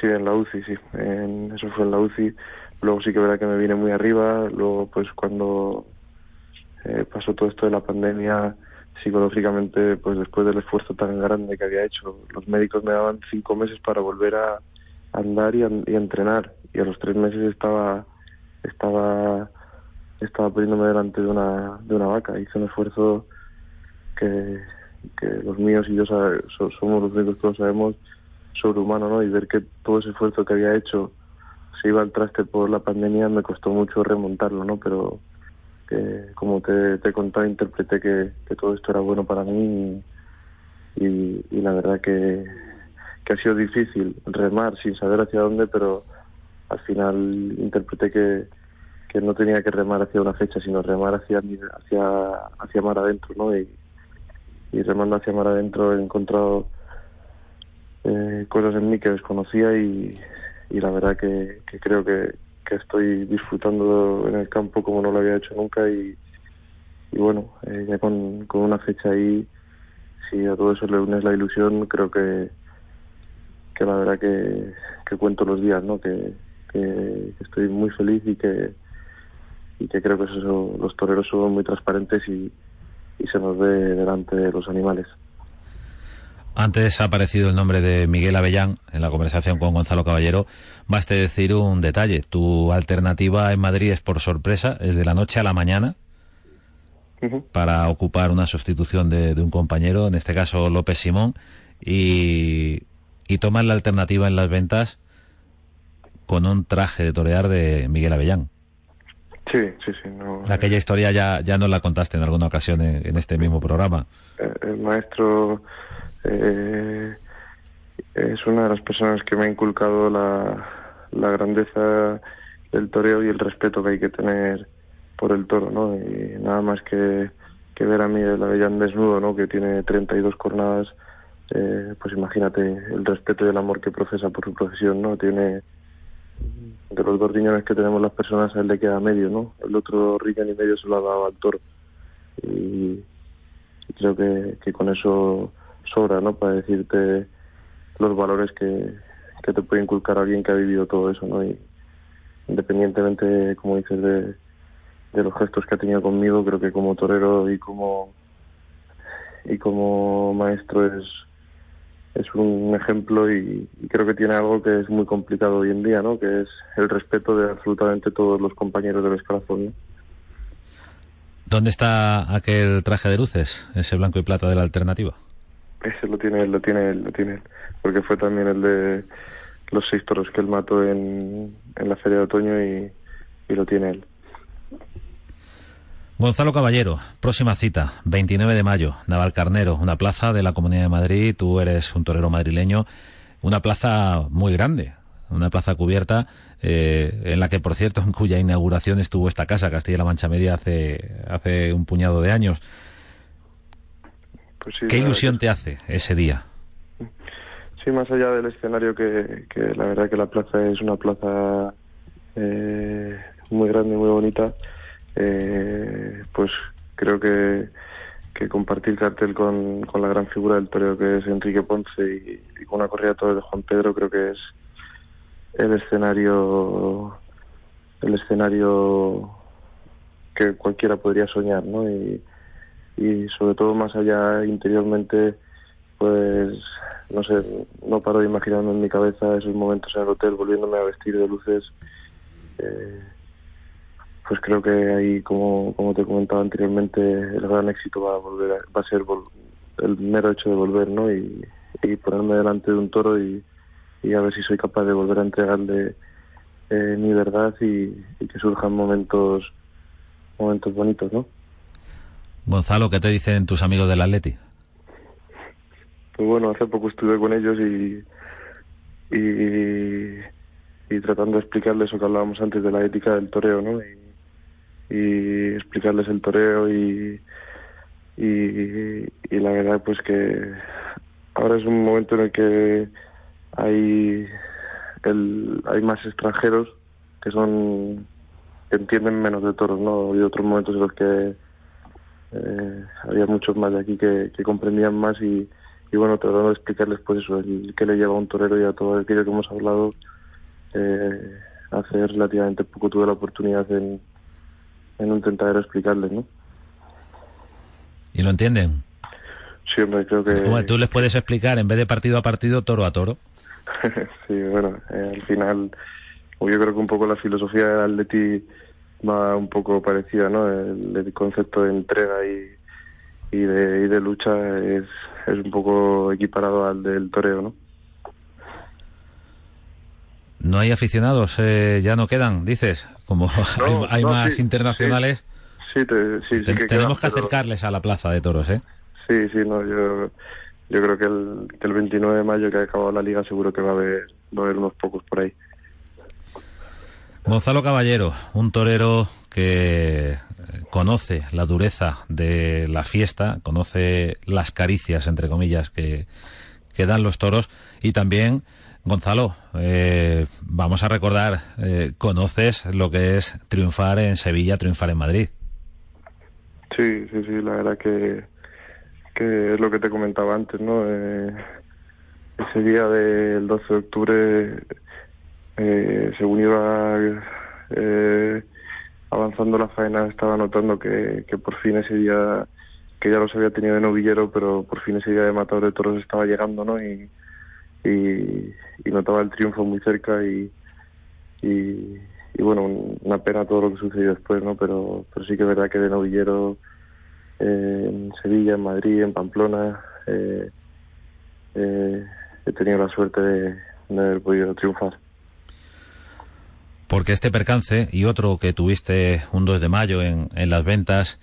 [0.00, 0.74] Sí, en la UCI, sí.
[0.94, 2.34] En, eso fue en la UCI.
[2.82, 4.48] Luego sí que verá que me vine muy arriba.
[4.54, 5.86] Luego, pues cuando
[6.84, 8.54] eh, pasó todo esto de la pandemia,
[9.02, 13.56] psicológicamente, pues después del esfuerzo tan grande que había hecho, los médicos me daban cinco
[13.56, 14.60] meses para volver a
[15.12, 16.52] andar y a, y a entrenar.
[16.72, 18.06] Y a los tres meses estaba
[18.62, 19.50] estaba
[20.20, 22.38] estaba poniéndome delante de una, de una vaca.
[22.38, 23.26] Hice un esfuerzo
[24.18, 24.60] que,
[25.20, 27.96] que los míos y yo sabe, so, somos los únicos que lo sabemos
[28.60, 29.22] sobrehumano, ¿no?
[29.22, 31.12] Y ver que todo ese esfuerzo que había hecho
[31.80, 34.78] se iba al traste por la pandemia me costó mucho remontarlo, ¿no?
[34.78, 35.20] Pero
[35.88, 40.02] que, como te, te he contado, interpreté que, que todo esto era bueno para mí
[40.96, 42.44] y, y, y la verdad que,
[43.24, 46.02] que ha sido difícil remar sin saber hacia dónde, pero
[46.70, 48.48] al final interpreté que,
[49.20, 53.56] no tenía que remar hacia una fecha, sino remar hacia hacia hacia mar adentro, ¿no?
[53.56, 53.68] Y,
[54.82, 56.66] remando hacia mar adentro he encontrado
[58.04, 60.14] eh, cosas en mí que desconocía y,
[60.70, 62.34] la verdad que, creo que,
[62.66, 66.14] que, estoy disfrutando en el campo como no lo había hecho nunca y,
[67.12, 69.46] bueno, eh, ya con, una fecha ahí,
[70.28, 72.50] si a todo eso le unes la ilusión, creo que,
[73.74, 75.98] que la verdad que, cuento los días, ¿no?
[75.98, 76.34] Que
[77.40, 78.74] estoy muy feliz y que
[79.78, 82.50] y que creo que eso, los toreros son muy transparentes y,
[83.18, 85.06] y se nos ve delante de los animales.
[86.54, 90.46] Antes ha aparecido el nombre de Miguel Avellán en la conversación con Gonzalo Caballero.
[90.88, 92.22] Baste decir un detalle.
[92.22, 95.96] Tu alternativa en Madrid es por sorpresa, es de la noche a la mañana
[97.20, 97.44] uh -huh.
[97.52, 101.34] para ocupar una sustitución de, de, un compañero, en este caso López Simón,
[101.78, 102.84] y,
[103.28, 104.98] y tomas la alternativa en las ventas
[106.24, 108.48] con un traje de torear de Miguel Avellán.
[109.50, 110.08] Sí, sí, sí.
[110.08, 113.60] No, Aquella historia ya, ya nos la contaste en alguna ocasión en, en este mismo
[113.60, 114.06] programa.
[114.60, 115.62] El maestro
[116.24, 117.14] eh,
[118.14, 120.66] es una de las personas que me ha inculcado la,
[121.12, 122.20] la grandeza
[122.72, 124.66] del toreo y el respeto que hay que tener
[125.16, 125.96] por el toro, ¿no?
[125.96, 127.30] Y nada más que,
[127.74, 129.34] que ver a Miguel Avellán desnudo, ¿no?
[129.34, 130.88] Que tiene 32 cornadas,
[131.54, 135.16] eh, pues imagínate el respeto y el amor que profesa por su profesión, ¿no?
[135.16, 135.62] Tiene
[136.90, 139.52] de los dos riñones que tenemos las personas a él le queda medio, ¿no?
[139.64, 141.58] El otro riñón y medio se lo ha dado al toro.
[142.42, 143.02] Y
[143.96, 145.52] creo que, con eso
[145.92, 146.34] sobra, ¿no?
[146.34, 147.26] Para decirte
[147.98, 148.94] los valores que,
[149.42, 151.42] que te puede inculcar alguien que ha vivido todo eso, ¿no?
[151.42, 151.58] Y
[152.48, 154.34] independientemente, como dices, de,
[155.12, 158.12] de los gestos que ha tenido conmigo, creo que como torero y como
[159.48, 161.04] y como maestro es
[162.18, 165.82] es un ejemplo y, y, creo que tiene algo que es muy complicado hoy en
[165.82, 166.18] día, ¿no?
[166.18, 169.66] Que es el respeto de absolutamente todos los compañeros del escalafón.
[169.66, 169.72] ¿no?
[171.46, 175.14] ¿Dónde está aquel traje de luces, ese blanco y plata de la alternativa?
[175.82, 177.42] Ese lo tiene él, lo tiene él, lo tiene él.
[177.82, 179.04] Porque fue también el de
[179.70, 182.90] los seis toros que él mató en, en la Feria de Otoño y,
[183.48, 184.04] y lo tiene él.
[186.18, 191.34] Gonzalo Caballero, próxima cita, 29 de mayo, Navalcarnero, una plaza de la Comunidad de Madrid.
[191.36, 192.86] Tú eres un torero madrileño,
[193.42, 194.94] una plaza muy grande,
[195.28, 196.26] una plaza cubierta
[196.62, 200.54] eh, en la que, por cierto, en cuya inauguración estuvo esta casa, Castilla-La Mancha Media,
[200.54, 202.62] hace, hace un puñado de años.
[204.58, 206.44] Pues sí, ¿Qué ilusión te hace ese día?
[207.84, 211.74] Sí, más allá del escenario, que, que la verdad que la plaza es una plaza
[212.36, 214.54] eh, muy grande y muy bonita,
[215.16, 216.50] eh, pues
[216.94, 217.68] creo que,
[218.50, 222.80] compartir cartel con, con la gran figura del toreo que es Enrique Ponce y, con
[222.80, 224.38] una corrida toros de Juan Pedro creo que es
[225.54, 227.18] el escenario
[228.02, 229.30] el escenario
[230.34, 231.88] que cualquiera podría soñar, ¿no?
[231.88, 232.22] Y,
[232.98, 235.34] y sobre todo más allá interiormente,
[235.96, 236.58] pues
[237.08, 240.76] no sé, no paro de imaginarme en mi cabeza esos momentos en el hotel volviéndome
[240.76, 241.64] a vestir de luces.
[242.58, 243.02] eh,
[244.28, 248.52] pues creo que ahí, como, como te comentaba anteriormente, el gran éxito va a volver,
[248.52, 249.28] a- va a ser vol-
[249.78, 251.12] el mero hecho de volver, ¿no?
[251.12, 251.44] Y,
[251.82, 253.42] y ponerme delante de un toro y,
[254.02, 255.94] y a ver si soy capaz de volver a entregarle
[256.70, 259.52] eh, mi verdad y, y que surjan momentos
[260.38, 261.26] momentos bonitos, ¿no?
[262.46, 264.36] Gonzalo, ¿qué te dicen tus amigos del Atleti?
[266.16, 268.04] Pues bueno, hace poco estuve con ellos y,
[269.16, 270.20] y,
[270.90, 273.80] y tratando de explicarles lo que hablábamos antes de la ética del toreo, ¿no?
[273.82, 274.05] Y,
[274.90, 277.20] y explicarles el toreo y,
[278.16, 280.52] y, la verdad pues que
[281.34, 282.88] ahora es un momento en el que
[283.52, 284.26] hay
[285.02, 286.68] el, hay más extranjeros
[287.22, 288.06] que son
[288.70, 290.14] que entienden menos de toros, ¿no?
[290.14, 291.36] Y otros momentos en los que
[292.32, 295.48] eh, había muchos más de aquí que, que comprendían más y,
[295.92, 298.64] y bueno, tratando de explicarles pues eso, el que le lleva a un torero y
[298.64, 299.94] a todo aquello que hemos hablado,
[300.74, 301.38] eh,
[301.70, 304.00] hace relativamente poco tuve la oportunidad en,
[304.98, 306.24] en un tentadero explicarles, ¿no?
[308.14, 308.82] ¿Y lo entienden?
[309.74, 310.32] Siempre creo que...
[310.32, 313.18] Hombre, tú les puedes explicar, en vez de partido a partido, toro a toro.
[314.26, 315.70] sí, bueno, eh, al final
[316.40, 318.44] yo creo que un poco la filosofía del Atleti
[319.06, 320.48] va un poco parecida, ¿no?
[320.48, 324.84] El, el concepto de entrega y, y, de, y de lucha es,
[325.26, 327.54] es un poco equiparado al del toreo, ¿no?
[330.38, 332.86] No hay aficionados, eh, ya no quedan, dices.
[333.06, 333.30] Como
[333.64, 335.22] hay, No, hay no, más sí, internacionales,
[335.74, 338.20] Sí, te- sí, sí te- que tenemos quedan, que pero- acercarles a la plaza de
[338.20, 338.60] toros, ¿eh?
[339.08, 340.10] Sí, sí, no, yo,
[340.70, 343.52] yo creo que el, que el 29 de mayo que ha acabado la liga seguro
[343.52, 345.32] que va a haber, va a haber unos pocos por ahí.
[347.24, 350.18] Gonzalo Caballero, un torero que eh,
[350.70, 356.06] conoce la dureza de la fiesta, conoce las caricias, entre comillas, que,
[356.74, 357.48] que dan los toros
[357.82, 358.42] y también,
[358.86, 364.96] Gonzalo, eh, vamos a recordar, eh, conoces lo que es triunfar en Sevilla, triunfar en
[364.96, 365.28] Madrid.
[366.76, 368.22] Sí, sí, sí, la verdad que,
[369.12, 370.84] que es lo que te comentaba antes, ¿no?
[370.86, 371.34] Eh,
[372.38, 374.62] ese día del 12 de octubre,
[375.56, 376.96] eh, según iba
[377.70, 378.40] eh,
[379.10, 382.46] avanzando la faena, estaba notando que, que por fin ese día,
[383.00, 385.72] que ya los había tenido de novillero, pero por fin ese día de matador de
[385.72, 386.80] toros estaba llegando, ¿no?
[386.80, 387.10] Y,
[387.88, 388.54] y,
[388.90, 390.50] notaba el triunfo muy cerca y,
[391.42, 394.56] y, bueno, un- una pena todo lo que sucedió después, ¿no?
[394.56, 396.56] Pero, pero sí que es verdad que de novillero
[397.38, 400.50] eh, en Sevilla, en Madrid, en Pamplona, eh,
[401.54, 402.06] eh,
[402.46, 403.54] he tenido la suerte de,
[403.88, 404.98] de haber podido triunfar.
[406.88, 411.18] Porque este percance y otro que tuviste un 2 de mayo en las ventas,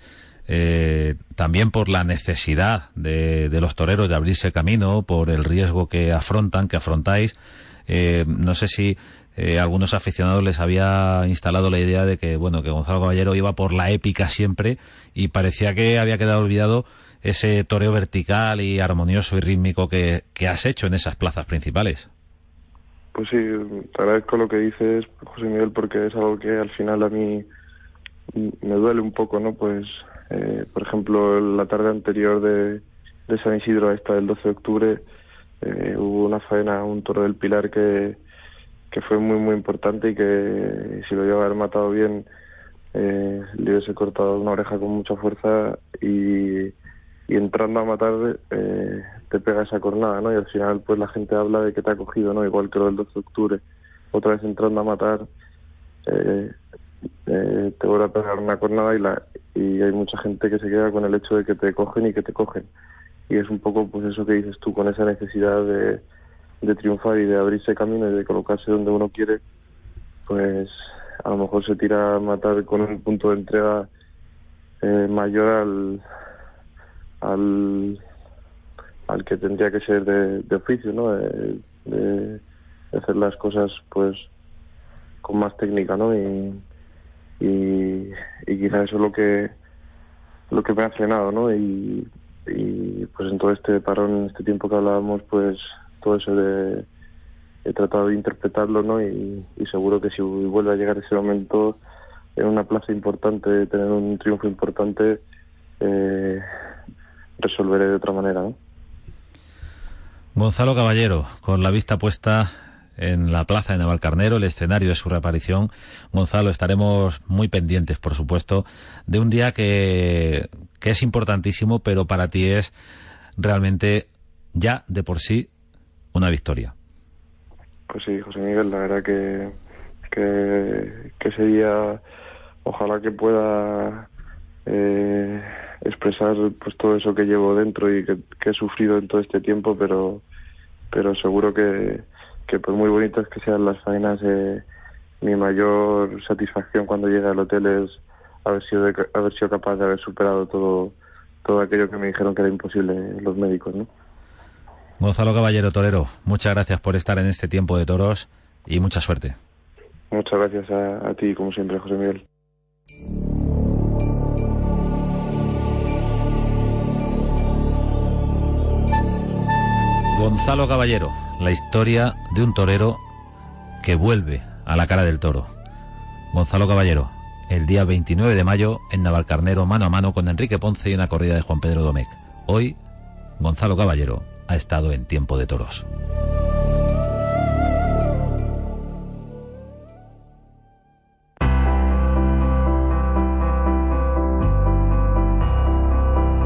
[0.46, 5.88] eh, también por la necesidad de, de los toreros de abrirse camino, por el riesgo
[5.88, 7.34] que afrontan, que afrontáis,
[7.86, 8.96] eh, no sé si
[9.36, 13.54] eh, algunos aficionados les había instalado la idea de que, bueno, que Gonzalo Caballero iba
[13.54, 14.78] por la épica siempre
[15.12, 16.84] y parecía que había quedado olvidado
[17.22, 22.08] ese toreo vertical y armonioso y rítmico que, que has hecho en esas plazas principales.
[23.12, 27.02] Pues sí, te agradezco lo que dices, José Miguel, porque es algo que al final
[27.02, 27.44] a mí
[28.34, 29.54] me duele un poco, ¿no?
[29.54, 29.86] Pues,
[30.30, 32.80] eh, por ejemplo, la tarde anterior de,
[33.42, 34.98] San Isidro a esta del 12 de octubre,
[35.62, 38.16] eh, hubo una faena, un toro del Pilar que,
[38.90, 42.24] que fue muy, muy importante y que si lo iba a haber matado bien,
[42.94, 46.66] eh, le hubiese cortado una oreja con mucha fuerza y,
[47.28, 50.32] y entrando a matar eh, te pega esa cornada, ¿no?
[50.32, 52.44] Y al final pues la gente habla de que te ha cogido, ¿no?
[52.44, 53.60] Igual que lo del 12 de octubre,
[54.12, 55.26] otra vez entrando a matar
[56.06, 56.52] eh,
[57.26, 59.22] eh, te vuelve a pegar una cornada y, la,
[59.54, 62.12] y hay mucha gente que se queda con el hecho de que te cogen y
[62.12, 62.66] que te cogen.
[63.28, 66.00] Y es un poco pues eso que dices tú, con esa necesidad de,
[66.60, 69.40] de triunfar y de abrirse camino y de colocarse donde uno quiere,
[70.26, 70.68] pues
[71.22, 73.88] a lo mejor se tira a matar con un punto de entrega
[74.82, 76.02] eh, mayor al,
[77.20, 77.98] al,
[79.06, 81.16] al que tendría que ser de, de oficio, ¿no?
[81.16, 82.40] Eh, de,
[82.92, 84.16] hacer las cosas pues
[85.20, 86.14] con más técnica, ¿no?
[86.14, 86.54] Y,
[87.40, 88.10] y,
[88.46, 89.50] y quizá eso es lo que
[90.50, 91.52] lo que me ha frenado, ¿no?
[91.52, 92.06] Y,
[92.46, 95.58] y pues en todo este parón, en este tiempo que hablábamos, pues
[96.02, 96.84] todo eso de
[97.64, 99.00] he tratado de interpretarlo, ¿no?
[99.00, 101.78] Y, y seguro que si vuelve a llegar ese momento
[102.36, 105.20] en una plaza importante, tener un triunfo importante,
[105.80, 106.40] eh,
[107.38, 108.54] resolveré de otra manera, ¿no?
[110.34, 112.50] Gonzalo Caballero, con la vista puesta
[112.96, 115.70] en la plaza de Navalcarnero, el escenario de su reaparición.
[116.12, 118.64] Gonzalo, estaremos muy pendientes, por supuesto,
[119.06, 120.48] de un día que,
[120.80, 122.72] que es importantísimo, pero para ti es
[123.36, 124.08] realmente
[124.52, 125.48] ya de por sí
[126.12, 126.74] una victoria.
[127.88, 129.50] Pues sí, José Miguel, la verdad que,
[130.10, 132.00] que, que ese día
[132.62, 134.08] ojalá que pueda
[134.66, 135.42] eh,
[135.82, 139.40] expresar pues todo eso que llevo dentro y que, que, he sufrido en todo este
[139.40, 140.22] tiempo, pero
[140.90, 142.00] pero seguro que,
[142.46, 144.62] que por muy bonitas que sean las faenas, eh,
[145.20, 147.90] mi mayor satisfacción cuando llegue al hotel es
[148.44, 150.92] haber sido, de, haber sido capaz de haber superado todo,
[151.44, 153.74] todo aquello que me dijeron que era imposible los médicos.
[153.74, 153.86] ¿no?
[155.00, 158.28] Gonzalo Caballero Torero, muchas gracias por estar en este tiempo de toros
[158.66, 159.34] y mucha suerte.
[160.10, 162.26] Muchas gracias a, a ti, como siempre, José Miguel.
[170.24, 172.96] Gonzalo Caballero, la historia de un torero
[173.82, 175.46] que vuelve a la cara del toro.
[176.32, 177.10] Gonzalo Caballero,
[177.50, 181.08] el día 29 de mayo en Navalcarnero, mano a mano con Enrique Ponce y una
[181.08, 182.08] corrida de Juan Pedro Domecq.
[182.46, 182.74] Hoy,
[183.38, 185.84] Gonzalo Caballero ha estado en tiempo de toros.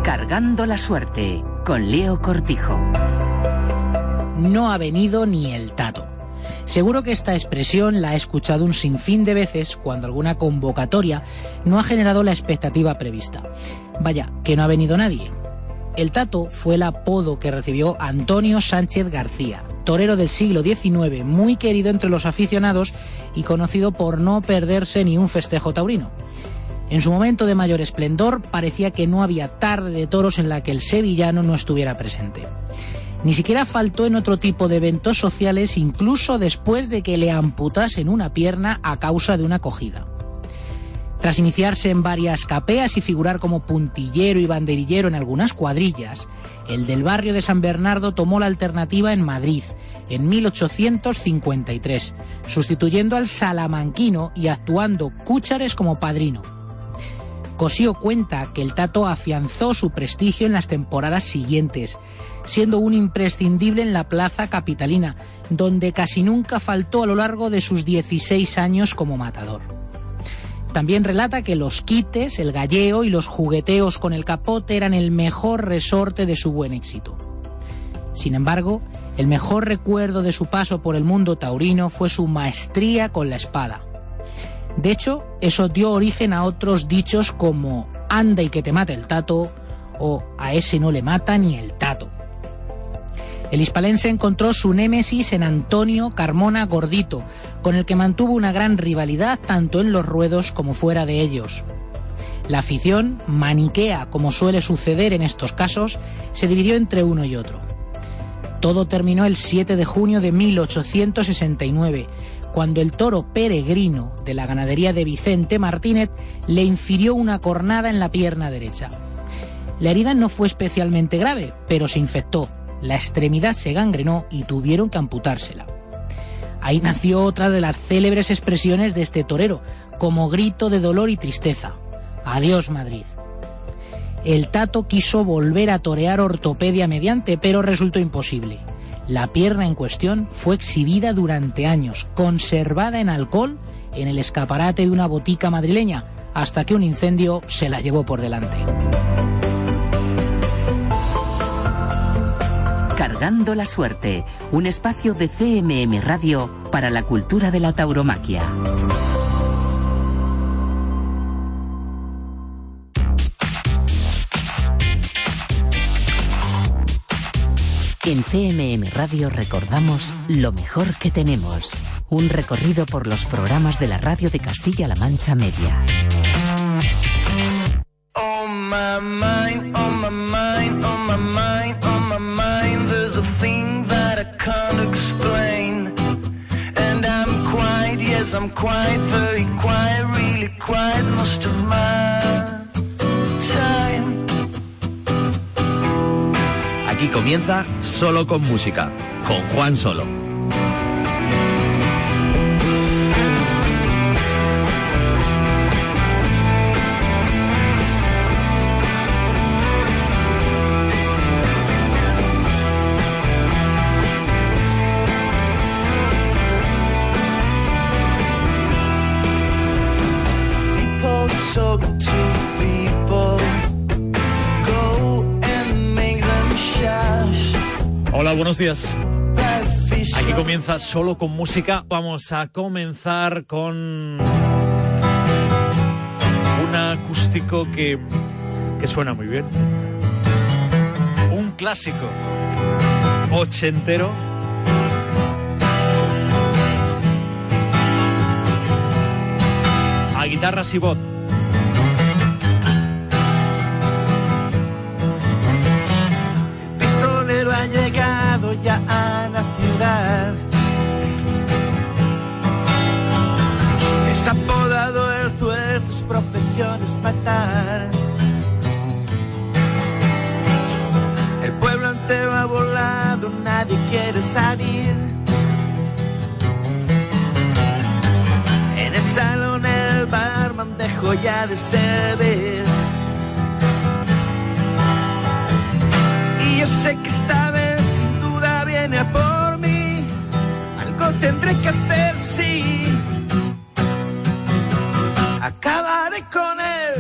[0.03, 2.77] Cargando la suerte con Leo Cortijo.
[4.39, 6.07] No ha venido ni el tato.
[6.65, 11.25] Seguro que esta expresión la ha escuchado un sinfín de veces cuando alguna convocatoria
[11.65, 13.43] no ha generado la expectativa prevista.
[14.01, 15.31] Vaya, que no ha venido nadie.
[15.97, 21.57] El Tato fue el apodo que recibió Antonio Sánchez García, torero del siglo XIX, muy
[21.57, 22.95] querido entre los aficionados
[23.35, 26.11] y conocido por no perderse ni un festejo taurino.
[26.91, 30.63] En su momento de mayor esplendor parecía que no había tarde de toros en la
[30.63, 32.43] que el sevillano no estuviera presente.
[33.25, 38.09] Ni siquiera faltó en otro tipo de eventos sociales incluso después de que le amputasen
[38.09, 40.07] una pierna a causa de una cogida.
[41.21, 46.29] Tras iniciarse en varias capeas y figurar como puntillero y banderillero en algunas cuadrillas,
[46.69, 49.65] el del barrio de San Bernardo tomó la alternativa en Madrid,
[50.09, 52.15] en 1853,
[52.47, 56.43] sustituyendo al salamanquino y actuando Cúchares como padrino.
[57.57, 61.99] Cosío cuenta que el Tato afianzó su prestigio en las temporadas siguientes,
[62.49, 65.17] siendo un imprescindible en la plaza capitalina,
[65.51, 69.61] donde casi nunca faltó a lo largo de sus 16 años como matador.
[70.73, 75.11] También relata que los quites, el galleo y los jugueteos con el capote eran el
[75.11, 77.19] mejor resorte de su buen éxito.
[78.15, 78.81] Sin embargo,
[79.19, 83.37] el mejor recuerdo de su paso por el mundo taurino fue su maestría con la
[83.37, 83.83] espada.
[84.79, 89.07] De hecho, eso dio origen a otros dichos como anda y que te mate el
[89.07, 89.51] tato
[89.99, 91.88] o a ese no le mata ni el tato.
[93.51, 97.23] El hispalense encontró su némesis en Antonio Carmona Gordito,
[97.63, 101.65] con el que mantuvo una gran rivalidad tanto en los ruedos como fuera de ellos.
[102.49, 105.99] La afición, maniquea como suele suceder en estos casos,
[106.33, 107.59] se dividió entre uno y otro.
[108.61, 112.07] Todo terminó el 7 de junio de 1869,
[112.53, 116.11] cuando el toro peregrino de la ganadería de Vicente Martínez
[116.47, 118.91] le infirió una cornada en la pierna derecha.
[119.81, 122.49] La herida no fue especialmente grave, pero se infectó
[122.81, 125.67] la extremidad se gangrenó y tuvieron que amputársela.
[126.61, 129.61] Ahí nació otra de las célebres expresiones de este torero,
[129.99, 131.75] como grito de dolor y tristeza.
[132.25, 133.05] Adiós Madrid.
[134.25, 138.59] El Tato quiso volver a torear ortopedia mediante, pero resultó imposible.
[139.07, 143.59] La pierna en cuestión fue exhibida durante años, conservada en alcohol
[143.95, 148.21] en el escaparate de una botica madrileña, hasta que un incendio se la llevó por
[148.21, 148.57] delante.
[152.99, 158.43] Cargando la Suerte, un espacio de CMM Radio para la cultura de la tauromaquia.
[168.05, 171.77] En CMM Radio recordamos lo mejor que tenemos.
[172.09, 175.85] Un recorrido por los programas de la radio de Castilla-La Mancha Media.
[178.15, 179.58] On my
[188.59, 192.19] Quite, very quiet, really quiet most of my
[193.47, 194.27] time.
[196.89, 198.91] Aquí comienza Solo con Música,
[199.29, 200.28] con Juan Solo.
[228.39, 228.97] Buenos días.
[230.17, 231.85] Aquí comienza solo con música.
[231.89, 233.77] Vamos a comenzar con
[236.57, 237.99] un acústico que,
[238.79, 239.45] que suena muy bien.
[241.33, 242.07] Un clásico
[243.33, 244.13] ochentero.
[250.17, 251.18] A guitarras y voz.
[258.53, 260.35] Ya a la ciudad.
[264.11, 267.89] Es apodado el tuerto, su profesión es matar.
[271.43, 274.95] El pueblo entero ha volado, nadie quiere salir.
[278.77, 282.65] En el salón el barman dejó ya de servir.
[286.45, 287.18] Y yo sé que
[288.89, 290.05] viene a por mí.
[290.81, 292.85] Algo tendré que hacer, sí.
[295.41, 296.95] Acabaré con él.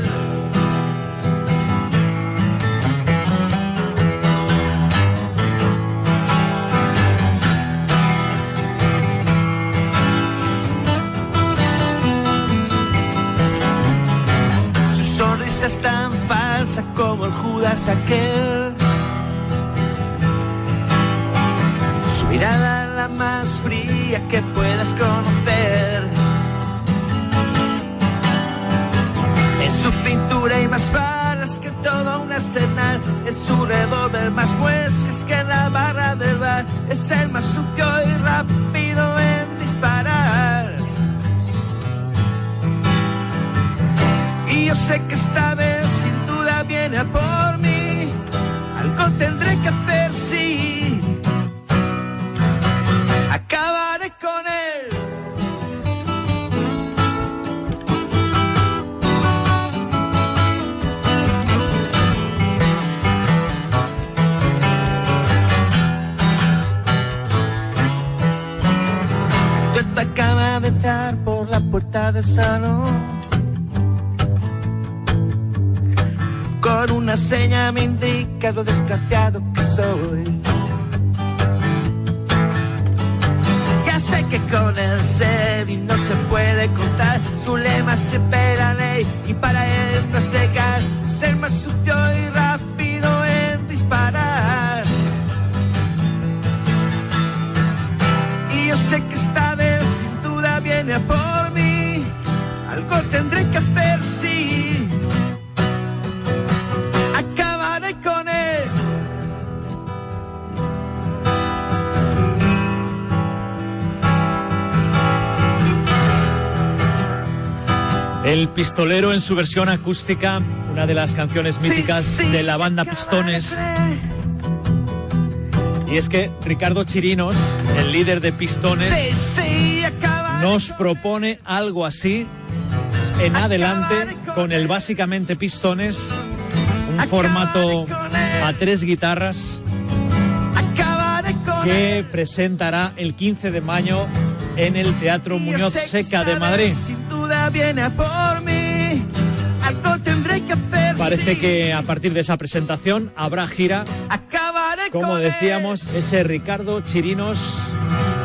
[14.97, 18.67] Su sonrisa es tan falsa como el Judas aquel.
[22.39, 26.05] Mirada la más fría que puedas conocer.
[29.64, 33.01] En su cintura hay más balas que todo un arsenal.
[33.26, 36.64] Es su revólver más huescas que la barra del bar.
[36.89, 40.76] Es el más sucio y rápido en disparar.
[44.49, 48.12] Y yo sé que esta vez sin duda viene a por mí.
[48.80, 50.88] Algo tendré que hacer, sí.
[70.18, 72.88] Acaba de entrar por la puerta del salón.
[76.60, 80.24] Con una seña me indica lo desgraciado que soy.
[83.86, 87.20] Ya sé que con el Sebi no se puede contar.
[87.38, 89.06] Su lema siempre la ley
[118.59, 120.40] pistolero en su versión acústica,
[120.72, 123.56] una de las canciones míticas Sí, sí, de la banda Pistones.
[125.88, 127.36] Y es que Ricardo Chirinos,
[127.76, 128.90] el líder de Pistones,
[129.36, 129.84] Sí,
[130.42, 132.26] nos propone algo así
[133.20, 136.12] en adelante con el básicamente Pistones,
[136.98, 137.86] un formato
[138.42, 139.62] a tres guitarras
[141.62, 144.04] que presentará el 15 de mayo
[144.56, 146.74] en el Teatro Muñoz Seca de Madrid.
[146.76, 148.47] Sin duda viene a por
[151.09, 157.62] Parece que a partir de esa presentación habrá gira Acabaré como decíamos, ese Ricardo Chirinos,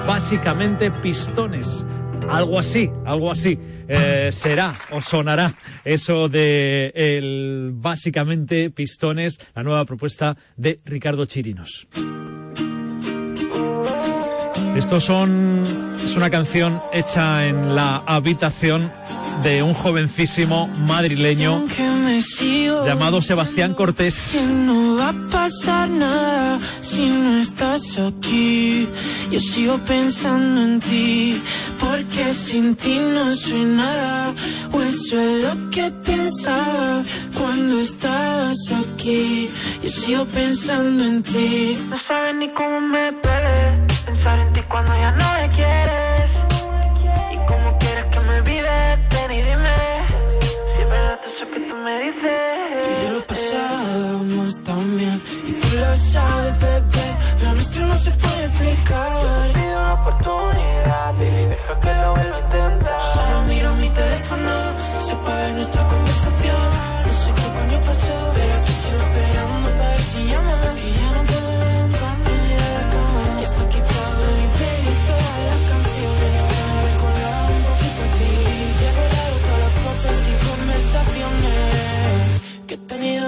[0.05, 1.87] básicamente pistones.
[2.29, 3.57] Algo así, algo así.
[3.87, 5.55] Eh, será o sonará
[5.85, 11.87] eso de el básicamente pistones, la nueva propuesta de Ricardo Chirinos.
[14.75, 15.95] Estos son.
[16.03, 18.91] Es una canción hecha en la habitación
[19.41, 21.65] de un jovencísimo madrileño
[22.85, 24.37] llamado Sebastián Cortés.
[24.65, 28.87] No va a pasar nada si no estás aquí.
[29.31, 31.41] Yo sigo pensando en ti,
[31.79, 34.33] porque sin ti no soy nada.
[34.71, 37.03] Pues o eso es lo que pensaba
[37.37, 39.49] cuando estabas aquí.
[39.81, 41.77] Yo sigo pensando en ti.
[41.89, 46.12] No sabes ni cómo me duele pensar en ti cuando ya no me quieres.
[51.83, 52.83] me dices.
[52.83, 57.07] Si ya lo eh, pasamos tan bien y tú lo sabes, bebé,
[57.43, 59.21] lo nuestro no se puede explicar.
[59.21, 63.01] Yo te pido una oportunidad, baby, deja que lo vuelva a intentar.
[63.13, 66.69] Solo miro mi teléfono, se apaga nuestra conversación.
[67.05, 70.87] No sé qué coño pasó, pero aquí sigo esperando para ver si llamas.
[70.87, 71.42] Y ya no puedo
[83.03, 83.19] me